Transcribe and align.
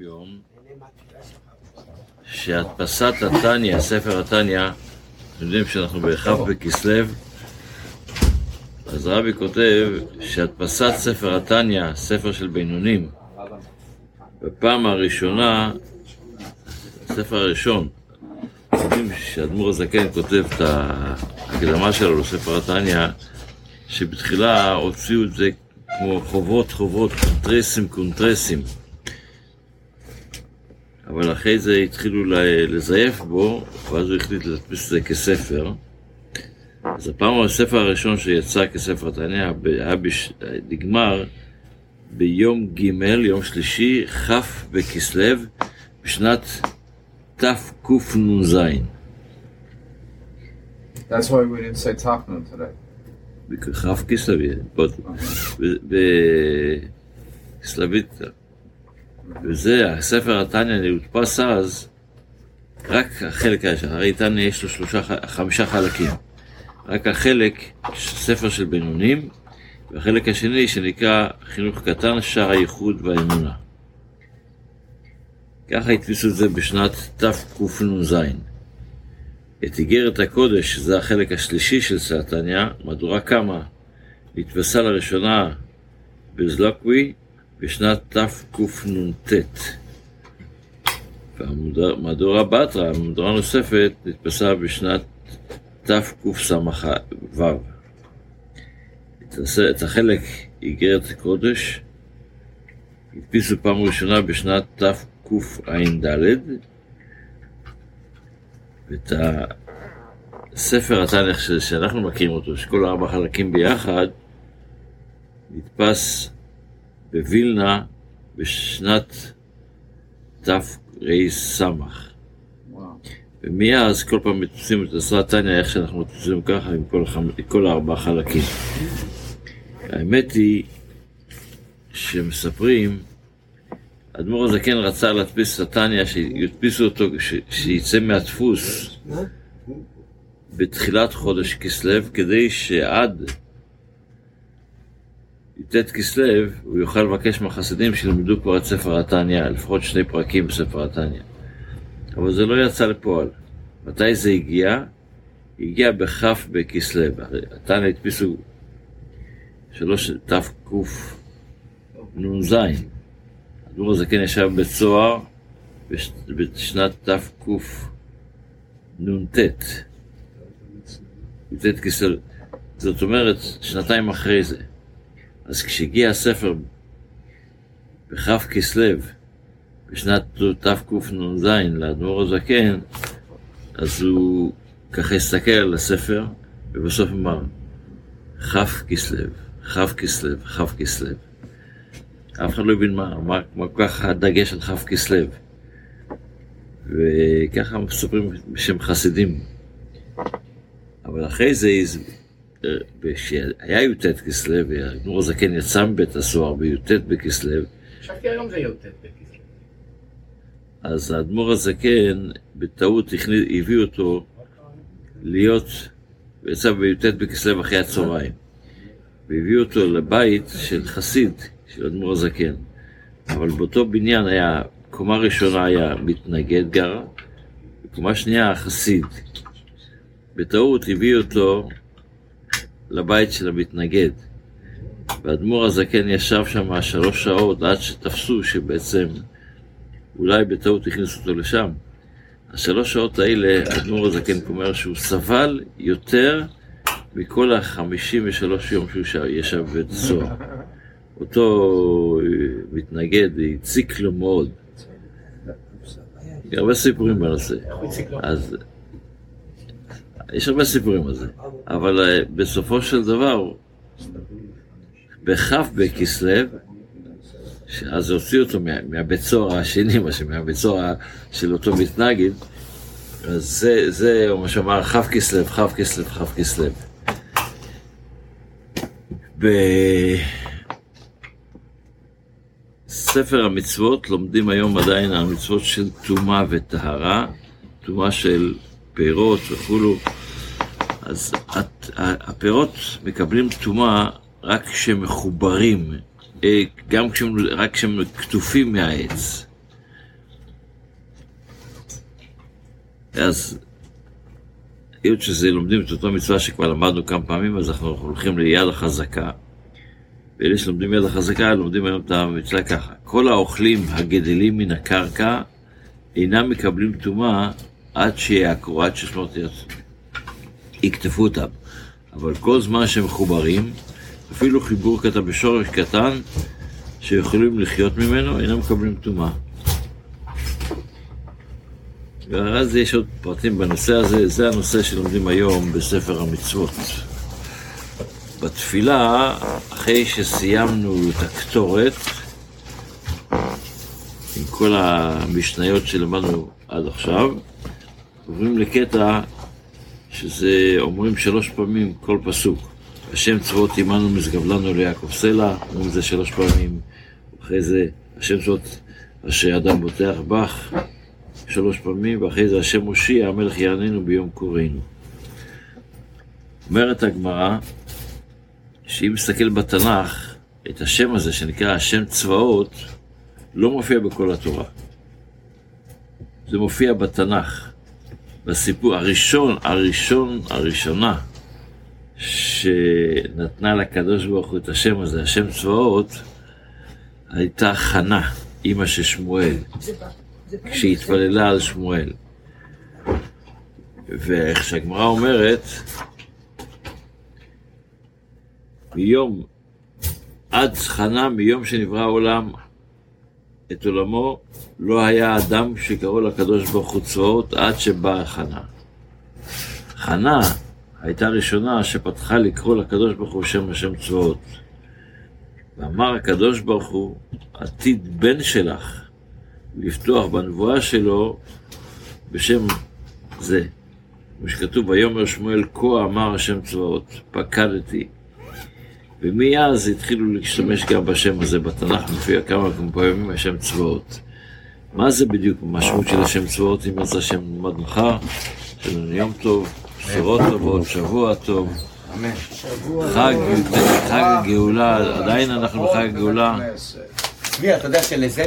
יום 0.00 0.38
שהדפסת 2.32 3.14
התניא, 3.22 3.80
ספר 3.80 4.20
התניא, 4.20 4.60
אתם 4.66 5.44
יודעים 5.44 5.66
שאנחנו 5.66 6.00
בכ' 6.00 6.26
בכסלו, 6.26 7.04
אז 8.86 9.06
רבי 9.06 9.32
כותב 9.32 9.88
שהדפסת 10.20 10.92
ספר 10.96 11.36
התניא, 11.36 11.94
ספר 11.94 12.32
של 12.32 12.46
בינונים, 12.46 13.08
בפעם 14.42 14.86
הראשונה, 14.86 15.72
הספר 17.08 17.36
הראשון, 17.36 17.88
יודעים 18.72 19.08
שאדמו"ר 19.18 19.68
הזקן 19.68 20.12
כותב 20.12 20.44
את 20.54 20.60
ההקדמה 20.60 21.92
שלו 21.92 22.20
לספר 22.20 22.56
התניא, 22.56 23.06
שבתחילה 23.88 24.72
הוציאו 24.72 25.24
את 25.24 25.34
זה 25.34 25.50
כמו 25.98 26.20
חובות 26.20 26.72
חובות, 26.72 27.12
קונטרסים 27.12 27.88
קונטרסים 27.88 28.62
אבל 31.12 31.32
אחרי 31.32 31.58
זה 31.58 31.76
התחילו 31.76 32.24
לזייף 32.68 33.20
בו, 33.20 33.64
ואז 33.90 34.10
הוא 34.10 34.16
החליט 34.16 34.44
להדפיס 34.44 34.84
את 34.84 34.90
זה 34.90 35.00
כספר. 35.00 35.72
אז 36.84 37.08
הפעם 37.08 37.40
הספר 37.40 37.78
הראשון 37.78 38.16
שיצא 38.16 38.66
כספר 38.66 39.10
היה 39.22 39.96
בש... 39.96 40.32
נגמר 40.68 41.24
ביום 42.10 42.66
ג', 42.74 42.80
יום 43.24 43.42
שלישי, 43.42 44.06
כ' 44.06 44.30
בכסלו, 44.70 45.36
בשנת 46.04 46.46
תקנ"ז. 47.36 48.56
That's 51.08 51.28
why 51.30 51.44
we 51.44 51.60
didn't 51.60 51.76
say 51.76 51.94
Tafnun 51.94 52.42
today. 52.52 52.72
בכ' 53.48 54.04
כסלו, 54.08 54.36
בכסלבית. 57.60 58.12
וזה, 59.44 59.92
הספר 59.92 60.40
התניא 60.40 60.90
הודפס 60.90 61.40
אז, 61.40 61.88
רק 62.88 63.22
החלק 63.22 63.64
הישר, 63.64 63.92
הרי 63.92 64.12
תניא 64.12 64.48
יש 64.48 64.62
לו 64.62 64.68
שלושה, 64.68 65.02
חמישה 65.26 65.66
חלקים. 65.66 66.10
רק 66.86 67.06
החלק, 67.06 67.54
ספר 67.96 68.48
של 68.48 68.64
בינונים, 68.64 69.28
והחלק 69.90 70.28
השני 70.28 70.68
שנקרא 70.68 71.28
חינוך 71.44 71.82
קטן, 71.82 72.20
שער 72.20 72.50
הייחוד 72.50 73.06
והאמונה. 73.06 73.52
ככה 75.70 75.92
הדפיסו 75.92 76.28
את 76.28 76.34
זה 76.34 76.48
בשנת 76.48 76.92
תקנ"ז. 77.16 78.16
את 79.64 79.78
איגרת 79.78 80.18
הקודש, 80.18 80.74
שזה 80.74 80.98
החלק 80.98 81.32
השלישי 81.32 81.80
של 81.80 81.98
סרטניה, 81.98 82.68
מהדורה 82.84 83.20
קמה, 83.20 83.62
נתפסה 84.34 84.82
לראשונה 84.82 85.54
בזלוקווי 86.34 87.12
בשנת 87.62 88.00
תקנ"ט. 88.08 89.32
והמהדורה 91.38 92.44
בתרא, 92.44 92.88
המהדורה 92.94 93.32
נוספת, 93.32 93.92
נתפסה 94.06 94.54
בשנת 94.54 95.02
תקס"ו. 95.82 97.60
את 99.70 99.82
החלק 99.82 100.20
איגרת 100.62 101.10
הקודש 101.10 101.80
הדפיסו 103.16 103.56
פעם 103.62 103.82
ראשונה 103.82 104.20
בשנת 104.20 104.64
תקע"ד 104.76 106.06
ואת 108.90 109.12
הספר 110.52 111.02
התנ"ך 111.02 111.38
שאנחנו 111.58 112.00
מכירים 112.00 112.32
אותו, 112.32 112.56
שכל 112.56 112.84
ארבע 112.84 113.08
חלקים 113.08 113.52
ביחד, 113.52 114.06
נתפס 115.50 116.31
בווילנה 117.12 117.82
בשנת 118.36 119.32
תר"ס. 120.42 121.62
ומאז 123.42 124.02
כל 124.02 124.20
פעם 124.22 124.40
מטוסים 124.40 124.84
את 124.84 124.94
עשרת 124.94 125.28
תניא 125.28 125.58
איך 125.58 125.68
שאנחנו 125.68 126.00
מטוסים 126.00 126.42
ככה 126.42 126.70
עם 126.70 126.84
כל, 126.84 127.02
החמ... 127.02 127.28
כל 127.48 127.66
הארבעה 127.66 127.96
חלקים. 127.96 128.42
האמת 129.82 130.32
היא 130.32 130.64
שמספרים, 131.92 132.98
אדמו"ר 134.12 134.44
הזקן 134.44 134.76
רצה 134.76 135.12
להדפיס 135.12 135.60
את 135.60 135.68
התניא, 135.68 136.04
שידפיסו 136.04 136.84
אותו, 136.84 137.04
ש... 137.18 137.34
שיצא 137.50 138.00
מהדפוס 138.00 138.90
בתחילת 140.56 141.14
חודש 141.14 141.54
כסלו, 141.54 142.12
כדי 142.14 142.50
שעד 142.50 143.30
י"ט 145.62 145.90
כסלו, 145.90 146.24
הוא 146.62 146.78
יוכל 146.78 147.02
לבקש 147.02 147.40
מהחסידים 147.40 147.94
שילמדו 147.94 148.42
כבר 148.42 148.56
את 148.56 148.64
ספר 148.64 148.98
התניא, 148.98 149.42
לפחות 149.42 149.82
שני 149.82 150.04
פרקים 150.04 150.46
בספר 150.46 150.84
התניא. 150.84 151.20
אבל 152.16 152.32
זה 152.32 152.46
לא 152.46 152.66
יצא 152.66 152.86
לפועל. 152.86 153.30
מתי 153.86 154.14
זה 154.14 154.30
הגיע? 154.30 154.84
הגיע 155.60 155.92
בכ' 155.92 156.24
בכסלו. 156.50 157.04
התניא 157.52 157.88
הדפיסו 157.88 158.36
שלוש 159.72 160.10
תקנ"ז. 160.26 162.56
הדור 163.66 163.90
הזה 163.90 164.06
כן 164.06 164.20
ישב 164.20 164.50
בצוהר 164.56 165.18
בשנת 166.28 166.92
תקנ"ט. 167.02 169.38
י"ט 171.52 171.80
כסלו. 171.82 172.16
זאת 172.78 173.02
אומרת, 173.02 173.36
שנתיים 173.60 174.08
אחרי 174.08 174.42
זה. 174.42 174.71
אז 175.52 175.62
כשהגיע 175.62 176.10
הספר 176.10 176.54
בכ' 178.10 178.46
כסלו, 178.46 178.98
בשנת 179.90 180.24
תקנ"ז, 180.60 181.44
לאדמו"ר 181.72 182.22
הזקן, 182.22 182.78
אז 183.74 184.02
הוא 184.02 184.52
ככה 184.92 185.14
הסתכל 185.14 185.50
על 185.50 185.74
הספר, 185.74 186.26
ובסוף 186.72 187.10
אמר, 187.10 187.42
כ' 188.40 188.82
כסלו, 188.88 189.24
כ' 189.64 189.92
כסלו, 189.96 190.40
כ' 190.40 190.76
כסלו. 190.78 191.10
אף 192.32 192.54
אחד 192.54 192.62
לא 192.66 192.72
הבין 192.72 192.94
מה, 192.94 193.20
מה, 193.20 193.40
מה 193.56 193.66
ככה 193.74 194.10
הדגש 194.10 194.52
על 194.52 194.60
כ' 194.60 194.84
כסלו. 194.84 195.26
וככה 196.86 197.78
מספרים 197.78 198.30
בשם 198.52 198.78
חסידים. 198.78 199.40
אבל 201.04 201.26
אחרי 201.26 201.54
זה 201.54 201.68
כשהיה 203.02 203.82
י"ט 203.82 204.06
כסלו, 204.06 204.68
והאדמו"ר 204.68 205.18
הזקן 205.18 205.54
יצא 205.54 205.86
מבית 205.86 206.16
הסוהר 206.16 206.54
בי"ט 206.54 206.90
בכסלו, 207.08 207.62
חשבתי 208.00 208.28
היום 208.28 208.50
זה 208.50 208.58
י"ט 208.58 208.86
בכסלו. 208.86 209.38
אז 210.82 211.10
האדמו"ר 211.10 211.52
הזקן 211.52 212.30
בטעות 212.56 213.12
הביא 213.60 213.78
אותו 213.78 214.26
להיות, 215.22 215.68
הוא 216.42 216.50
יצא 216.50 216.72
בי"ט 216.72 217.04
בכסלו 217.04 217.60
אחרי 217.60 217.78
הצהריים, 217.78 218.32
והביאו 219.28 219.62
אותו 219.62 219.92
לבית 219.92 220.48
של 220.48 220.84
חסיד, 220.84 221.32
של 221.68 221.86
אדמו"ר 221.86 222.12
הזקן. 222.12 222.54
אבל 223.28 223.48
באותו 223.48 223.86
בניין 223.86 224.26
היה, 224.26 224.62
קומה 224.90 225.16
ראשונה 225.16 225.64
היה 225.64 225.94
מתנגד 225.94 226.70
גר, 226.70 227.02
וקומה 227.84 228.14
שנייה 228.14 228.54
חסיד. 228.54 229.04
בטעות 230.36 230.84
הביאו 230.88 231.20
אותו 231.20 231.68
לבית 232.92 233.32
של 233.32 233.48
המתנגד. 233.48 234.10
והאדמו"ר 235.24 235.64
הזקן 235.64 236.08
ישב 236.08 236.44
שם 236.46 236.82
שלוש 236.82 237.24
שעות 237.24 237.62
עד 237.62 237.80
שתפסו 237.80 238.42
שבעצם 238.42 239.06
אולי 240.18 240.44
בטעות 240.44 240.86
הכניסו 240.86 241.20
אותו 241.20 241.34
לשם. 241.34 241.70
השלוש 242.50 242.92
שעות 242.92 243.18
האלה, 243.18 243.62
האדמו"ר 243.70 244.06
הזקן 244.06 244.38
אומר 244.48 244.72
שהוא 244.72 244.94
סבל 244.94 245.60
יותר 245.78 246.42
מכל 247.14 247.52
החמישים 247.52 248.22
ושלוש 248.26 248.72
יום 248.72 248.86
שהוא 249.04 249.26
ישב 249.26 249.58
בבית 249.58 249.90
הסוהר. 249.90 250.34
אותו 251.20 252.20
מתנגד, 252.72 253.30
הציק 253.54 254.00
לו 254.00 254.12
מאוד. 254.12 254.50
הרבה 256.52 256.74
סיפורים 256.74 257.18
בנושא. 257.18 257.54
אז 258.22 258.56
יש 260.32 260.48
הרבה 260.48 260.64
סיפורים 260.64 261.06
על 261.06 261.14
זה, 261.14 261.26
אבל 261.66 262.24
בסופו 262.34 262.82
של 262.82 263.04
דבר, 263.04 263.52
בכ' 265.24 265.52
בכסלו, 265.74 266.30
אז 267.90 268.10
הוציאו 268.10 268.42
אותו 268.42 268.60
מהבית 268.88 269.20
סוהר 269.20 269.58
השני, 269.58 269.98
מה 269.98 270.12
שמהבית 270.12 270.56
סוהר 270.56 270.94
של 271.32 271.52
אותו 271.52 271.76
מתנגד, 271.76 272.30
אז 273.24 273.44
זה, 273.44 273.90
זה 273.90 274.28
מה 274.40 274.48
שאמר 274.48 274.82
כ' 274.82 275.10
כסלו, 275.10 275.44
כ' 275.44 275.74
כסלו, 275.76 276.04
כ' 276.04 276.34
כסלו. 276.36 276.64
בספר 282.86 283.44
המצוות 283.44 284.10
לומדים 284.10 284.48
היום 284.48 284.78
עדיין 284.78 285.12
על 285.12 285.24
מצוות 285.24 285.64
של 285.64 285.90
טומאה 286.06 286.44
וטהרה, 286.48 287.26
טומאה 287.84 288.10
של 288.10 288.54
פירות 288.94 289.40
וכולו. 289.50 289.96
אז 291.02 291.32
את, 291.58 291.90
הפירות 291.98 292.74
מקבלים 293.04 293.48
טומאה 293.62 294.10
רק 294.42 294.66
כשהם 294.66 295.02
מחוברים, 295.02 295.92
אה, 296.44 296.62
גם 296.88 297.10
כשהם, 297.10 297.36
רק 297.38 297.72
כשהם 297.72 298.04
כתופים 298.16 298.72
מהעץ. 298.72 299.46
אז 303.14 303.58
היות 305.04 305.22
שזה 305.22 305.50
לומדים 305.50 305.80
את 305.80 305.90
אותו 305.90 306.12
מצווה 306.12 306.38
שכבר 306.38 306.68
למדנו 306.68 307.06
כמה 307.06 307.22
פעמים, 307.26 307.56
אז 307.56 307.70
אנחנו 307.70 307.88
הולכים 307.88 308.38
ליד 308.38 308.68
החזקה. 308.68 309.30
ואלה 310.38 310.58
שלומדים 310.58 310.94
יד 310.94 311.04
החזקה, 311.04 311.54
לומדים 311.54 311.86
היום 311.86 312.02
את 312.06 312.10
המצווה 312.10 312.62
ככה. 312.62 312.92
כל 313.04 313.28
האוכלים 313.28 313.84
הגדלים 313.90 314.56
מן 314.56 314.70
הקרקע 314.70 315.42
אינם 316.16 316.50
מקבלים 316.50 316.92
טומאה 316.92 317.50
עד 317.94 318.18
שיעקרו, 318.18 318.82
עד 318.82 318.96
ששנות 318.96 319.30
יקטפו 320.82 321.22
אותם. 321.22 321.46
אבל 322.14 322.34
כל 322.34 322.60
זמן 322.60 322.86
שהם 322.86 323.04
מחוברים, 323.04 323.72
אפילו 324.32 324.60
חיבור 324.60 325.02
קטן 325.02 325.24
בשורש 325.24 325.68
קטן, 325.68 326.20
שיכולים 327.00 327.60
לחיות 327.60 327.96
ממנו, 327.96 328.40
אינם 328.40 328.58
מקבלים 328.58 328.94
טומאה. 328.94 329.30
ואז 332.28 332.76
יש 332.76 332.94
עוד 332.94 333.06
פרטים 333.20 333.58
בנושא 333.58 333.94
הזה, 333.94 334.28
זה 334.28 334.48
הנושא 334.48 334.82
שלומדים 334.82 335.26
היום 335.26 335.72
בספר 335.72 336.22
המצוות. 336.22 336.70
בתפילה, 338.40 339.34
אחרי 339.70 340.06
שסיימנו 340.06 340.96
את 341.10 341.22
הקטורת, 341.22 341.92
עם 344.36 344.44
כל 344.50 344.72
המשניות 344.74 345.86
שלמדנו 345.86 346.50
עד 346.68 346.86
עכשיו, 346.86 347.30
עוברים 348.26 348.58
לקטע 348.58 349.20
שזה 350.12 350.76
אומרים 350.80 351.16
שלוש 351.16 351.48
פעמים 351.48 351.94
כל 352.00 352.18
פסוק. 352.24 352.58
השם 353.12 353.38
צבאות 353.38 353.70
עמנו 353.78 354.08
משגב 354.08 354.46
לנו 354.46 354.74
ליעקב 354.74 355.12
סלע, 355.12 355.56
אומרים 355.74 355.90
זה 355.90 356.02
שלוש 356.02 356.30
פעמים. 356.30 356.80
אחרי 357.42 357.62
זה, 357.62 357.86
השם 358.18 358.40
צבאות 358.40 358.80
אשר 359.28 359.56
אדם 359.56 359.80
בוטח 359.80 360.20
בך, 360.28 360.74
שלוש 361.48 361.78
פעמים, 361.78 362.22
ואחרי 362.22 362.48
זה 362.48 362.58
השם 362.58 362.80
מושיע, 362.80 363.28
המלך 363.28 363.58
יעננו 363.58 364.04
ביום 364.04 364.30
קוראינו. 364.30 364.80
אומרת 366.68 367.02
הגמרא, 367.02 367.58
שאם 368.86 369.12
מסתכל 369.14 369.48
בתנ"ך, 369.48 370.34
את 370.70 370.80
השם 370.80 371.14
הזה 371.14 371.32
שנקרא 371.32 371.74
השם 371.74 372.04
צבאות, 372.04 372.74
לא 373.54 373.70
מופיע 373.70 373.98
בכל 373.98 374.32
התורה. 374.32 374.64
זה 376.48 376.58
מופיע 376.58 376.92
בתנ"ך. 376.92 377.71
בסיפור 378.44 378.94
הראשון, 378.94 379.58
הראשון, 379.62 380.40
הראשונה, 380.50 381.20
שנתנה 382.16 383.74
לקדוש 383.74 384.26
ברוך 384.26 384.50
הוא 384.50 384.58
את 384.58 384.68
השם 384.68 385.00
הזה, 385.00 385.22
השם 385.22 385.50
צבאות, 385.50 386.12
הייתה 387.30 387.74
חנה, 387.74 388.30
אימא 388.64 388.86
של 388.86 389.02
שמואל, 389.02 389.56
כשהתפללה 390.64 391.48
על 391.48 391.60
שמואל. 391.60 392.12
ואיך 394.08 394.64
שהגמרא 394.64 395.04
אומרת, 395.04 395.62
מיום, 398.94 399.42
עד 400.50 400.74
חנה, 400.74 401.28
מיום 401.28 401.64
שנברא 401.64 402.00
העולם, 402.00 402.52
את 403.72 403.86
עולמו, 403.86 404.40
לא 404.84 405.04
היה 405.04 405.36
אדם 405.38 405.76
שקראו 405.76 406.20
לקדוש 406.20 406.70
ברוך 406.70 406.90
הוא 406.90 407.00
צבאות 407.00 407.54
עד 407.54 407.78
שבאה 407.78 408.24
חנה. 408.24 408.60
חנה 409.96 410.40
הייתה 411.02 411.26
הראשונה 411.26 411.84
שפתחה 411.84 412.38
לקרוא 412.38 412.76
לקדוש 412.76 413.14
ברוך 413.14 413.32
הוא 413.34 413.44
שם 413.44 413.70
השם 413.70 413.96
צבאות. 413.96 414.38
ואמר 415.78 416.14
הקדוש 416.14 416.60
ברוך 416.60 416.88
הוא, 416.88 417.16
עתיד 417.54 418.20
בן 418.20 418.42
שלך 418.42 419.00
לפתוח 419.78 420.26
בנבואה 420.26 420.80
שלו 420.80 421.38
בשם 422.32 422.66
זה. 423.40 423.64
כמו 424.38 424.48
שכתוב, 424.48 424.88
ויאמר 424.88 425.26
שמואל 425.26 425.64
כה 425.74 426.04
אמר 426.04 426.34
השם 426.34 426.60
צבאות, 426.60 427.20
פקדתי. 427.30 428.08
ומאז 429.20 429.88
התחילו 429.88 430.32
להשתמש 430.32 430.84
גם 430.84 431.04
בשם 431.04 431.40
הזה 431.40 431.58
בתנ"ך, 431.58 432.10
מופיע 432.10 432.42
כמה 432.42 432.68
פעמים 432.92 433.30
השם 433.30 433.58
צבאות. 433.58 434.20
מה 434.94 435.10
זה 435.10 435.26
בדיוק 435.26 435.58
המשמעות 435.62 436.08
של 436.08 436.22
השם 436.22 436.46
צבאות, 436.46 436.86
אם 436.86 436.98
ירצה 436.98 437.18
השם 437.18 437.40
נלמד 437.52 437.78
מחר, 437.78 438.16
שיהיה 438.80 438.98
לנו 438.98 439.14
יום 439.14 439.32
טוב, 439.42 439.68
בשורות 439.98 440.40
טובות, 440.50 440.86
שבוע 440.86 441.34
טוב. 441.34 441.72
חג, 443.14 443.34
חג 444.08 444.22
הגאולה, 444.24 445.16
עדיין 445.18 445.50
אנחנו 445.50 445.84
בחג 445.84 446.08
הגאולה. 446.08 446.58
צבי, 447.42 447.76
אתה 447.76 447.86
יודע 447.86 448.02
שלזה 448.02 448.46